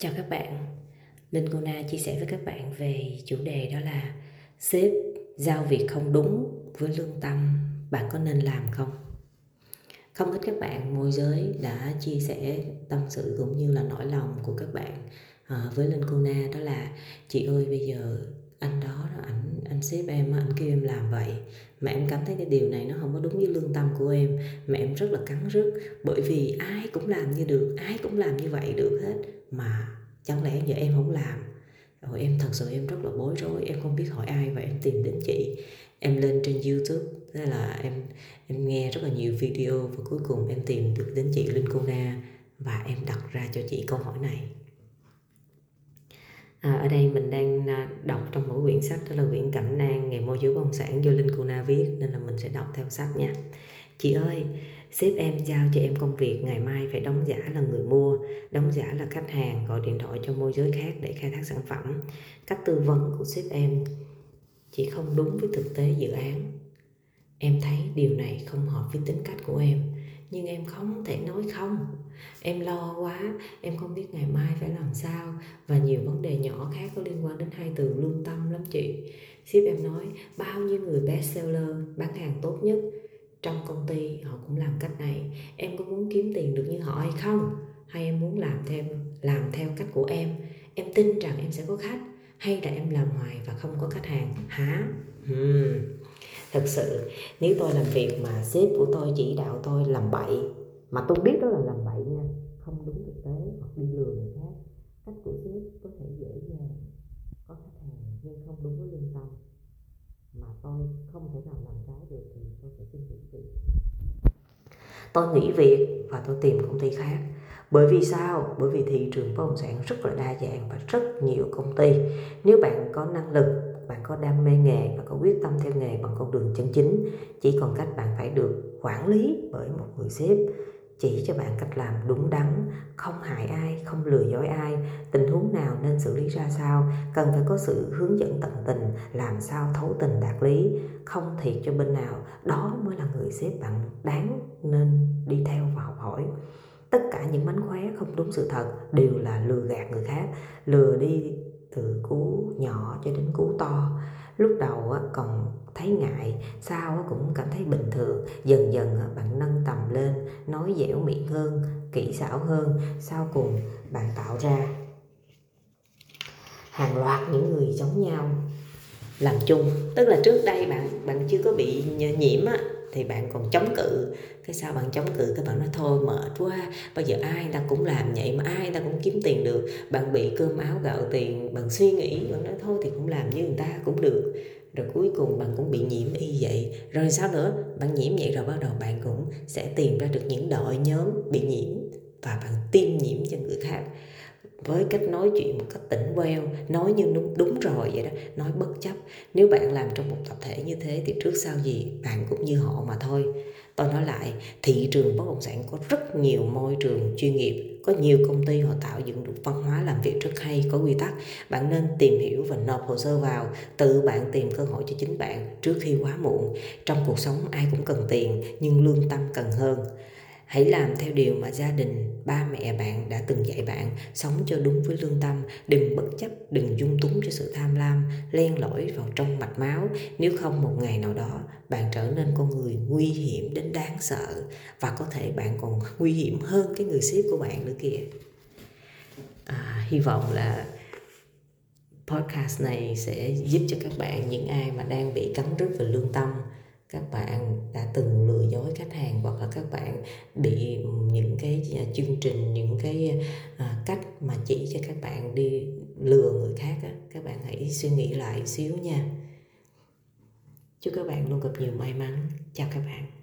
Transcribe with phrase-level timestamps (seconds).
[0.00, 0.66] Chào các bạn,
[1.30, 4.14] Linh Cô Na chia sẻ với các bạn về chủ đề đó là
[4.58, 4.92] Sếp
[5.36, 7.58] giao việc không đúng với lương tâm,
[7.90, 8.90] bạn có nên làm không?
[10.12, 14.06] Không ít các bạn môi giới đã chia sẻ tâm sự cũng như là nỗi
[14.06, 15.08] lòng của các bạn
[15.46, 16.92] à, với Linh Cô Na đó là
[17.28, 18.18] Chị ơi bây giờ
[18.58, 21.34] anh đó anh anh sếp em anh kêu em làm vậy
[21.80, 23.29] mà em cảm thấy cái điều này nó không có đúng
[24.10, 25.72] của em mà em rất là cắn rứt.
[26.04, 29.14] Bởi vì ai cũng làm như được ai cũng làm như vậy được hết
[29.50, 29.88] mà
[30.24, 31.38] chẳng lẽ giờ em không làm?
[32.02, 34.60] Rồi em thật sự em rất là bối rối em không biết hỏi ai và
[34.60, 35.56] em tìm đến chị.
[35.98, 37.92] Em lên trên youtube thế là em
[38.46, 41.68] em nghe rất là nhiều video và cuối cùng em tìm được đến chị linh
[41.72, 42.22] cô na
[42.58, 44.48] và em đặt ra cho chị câu hỏi này.
[46.60, 49.78] À, ở đây mình đang à, đọc trong mỗi quyển sách đó là quyển Cẩm
[49.78, 52.38] nang nghề môi giới bất động sản do Linh Cô Na viết nên là mình
[52.38, 53.32] sẽ đọc theo sách nha.
[54.00, 54.44] Chị ơi,
[54.90, 58.18] sếp em giao cho em công việc ngày mai phải đóng giả là người mua,
[58.50, 61.44] đóng giả là khách hàng gọi điện thoại cho môi giới khác để khai thác
[61.44, 62.00] sản phẩm.
[62.46, 63.84] Cách tư vấn của sếp em
[64.70, 66.52] chỉ không đúng với thực tế dự án.
[67.38, 69.78] Em thấy điều này không hợp với tính cách của em
[70.30, 71.76] nhưng em không thể nói không
[72.42, 75.34] em lo quá em không biết ngày mai phải làm sao
[75.66, 78.64] và nhiều vấn đề nhỏ khác có liên quan đến hai từ lương tâm lắm
[78.70, 79.12] chị
[79.46, 82.78] sếp em nói bao nhiêu người best seller bán hàng tốt nhất
[83.42, 85.30] trong công ty, họ cũng làm cách này.
[85.56, 87.50] Em có muốn kiếm tiền được như họ hay không?
[87.86, 88.86] Hay em muốn làm thêm,
[89.20, 90.28] làm theo cách của em?
[90.74, 92.00] Em tin rằng em sẽ có khách,
[92.36, 94.88] hay là em làm hoài và không có khách hàng, hả?
[95.24, 96.00] Hmm.
[96.52, 100.38] Thật sự, nếu tôi làm việc mà sếp của tôi chỉ đạo tôi làm bậy,
[100.90, 102.22] mà tôi biết đó là làm bậy nha,
[102.60, 103.30] không đúng thực tế
[103.60, 104.54] hoặc đi lừa người khác,
[105.06, 106.40] cách của sếp có thể dễ
[111.20, 113.44] không thể nào làm trái được thì tôi sẽ xin nghỉ việc
[115.12, 117.18] tôi nghỉ việc và tôi tìm công ty khác.
[117.70, 118.56] Bởi vì sao?
[118.58, 121.76] Bởi vì thị trường bất động sản rất là đa dạng và rất nhiều công
[121.76, 121.92] ty.
[122.44, 123.46] Nếu bạn có năng lực,
[123.88, 126.68] bạn có đam mê nghề và có quyết tâm theo nghề bằng con đường chân
[126.72, 127.08] chính,
[127.40, 130.36] chỉ còn cách bạn phải được quản lý bởi một người sếp
[131.00, 134.78] chỉ cho bạn cách làm đúng đắn, không hại ai, không lừa dối ai.
[135.10, 136.92] Tình huống nào nên xử lý ra sao?
[137.14, 140.80] Cần phải có sự hướng dẫn tận tình, làm sao thấu tình đạt lý.
[141.04, 145.64] Không thiệt cho bên nào, đó mới là người xếp bạn đáng nên đi theo
[145.76, 146.24] và học hỏi.
[146.90, 150.28] Tất cả những mánh khóe không đúng sự thật đều là lừa gạt người khác.
[150.66, 151.36] Lừa đi
[151.74, 154.00] từ cú nhỏ cho đến cú to.
[154.36, 158.26] Lúc đầu còn thấy ngại, sau cũng cảm thấy bình thường.
[158.44, 160.14] Dần dần bạn nâng tầm lên,
[160.46, 162.80] nói dẻo miệng hơn, kỹ xảo hơn.
[163.00, 163.60] Sau cùng,
[163.90, 164.68] bạn tạo ra
[166.70, 168.30] hàng loạt những người giống nhau.
[169.18, 172.58] Làm chung, tức là trước đây bạn bạn chưa có bị nhiễm á
[172.92, 174.14] thì bạn còn chống cự.
[174.46, 175.34] Cái sao bạn chống cự?
[175.36, 178.70] Các bạn nói thôi mệt quá bây giờ ai ta cũng làm vậy mà ai
[178.70, 179.66] ta cũng kiếm tiền được.
[179.90, 183.30] Bạn bị cơm áo gạo tiền bạn suy nghĩ bạn nói thôi thì cũng làm
[183.30, 184.32] như người ta cũng được.
[184.74, 186.74] Rồi cuối cùng bạn cũng bị nhiễm y vậy.
[186.90, 187.52] Rồi sao nữa?
[187.78, 191.30] Bạn nhiễm vậy rồi bắt đầu bạn cũng sẽ tìm ra được những đội nhóm
[191.30, 191.78] bị nhiễm
[192.22, 193.82] và bạn tiêm nhiễm cho người khác.
[194.64, 198.10] Với cách nói chuyện một cách tỉnh queo nói như đúng, đúng rồi vậy đó.
[198.36, 198.69] Nói bất
[199.40, 202.44] nếu bạn làm trong một tập thể như thế thì trước sau gì bạn cũng
[202.44, 203.24] như họ mà thôi.
[203.76, 207.80] Tôi nói lại, thị trường bất động sản có rất nhiều môi trường chuyên nghiệp,
[207.84, 210.78] có nhiều công ty họ tạo dựng được văn hóa làm việc rất hay, có
[210.78, 211.14] quy tắc.
[211.50, 213.46] Bạn nên tìm hiểu và nộp hồ sơ vào,
[213.76, 216.54] tự bạn tìm cơ hội cho chính bạn trước khi quá muộn.
[216.86, 219.78] Trong cuộc sống ai cũng cần tiền, nhưng lương tâm cần hơn
[220.50, 223.90] hãy làm theo điều mà gia đình ba mẹ bạn đã từng dạy bạn.
[224.14, 225.42] Sống cho đúng với lương tâm.
[225.68, 228.04] Đừng bất chấp đừng dung túng cho sự tham lam.
[228.30, 229.88] Len lỏi vào trong mạch máu.
[230.18, 233.96] Nếu không một ngày nào đó bạn trở nên con người nguy hiểm đến đáng
[234.00, 234.44] sợ.
[234.80, 237.98] Và có thể bạn còn nguy hiểm hơn cái người sếp của bạn nữa kìa.
[239.44, 240.66] À, hy vọng là
[242.06, 245.84] podcast này sẽ giúp cho các bạn những ai mà đang bị cắn rứt về
[245.84, 246.32] lương tâm
[246.92, 248.19] các bạn đã từng
[251.94, 253.20] chương trình những cái
[253.56, 255.66] à, cách mà chỉ cho các bạn đi
[255.98, 259.04] lừa người khác á, các bạn hãy suy nghĩ lại xíu nha.
[260.80, 262.28] Chúc các bạn luôn gặp nhiều may mắn.
[262.54, 263.19] Chào các bạn.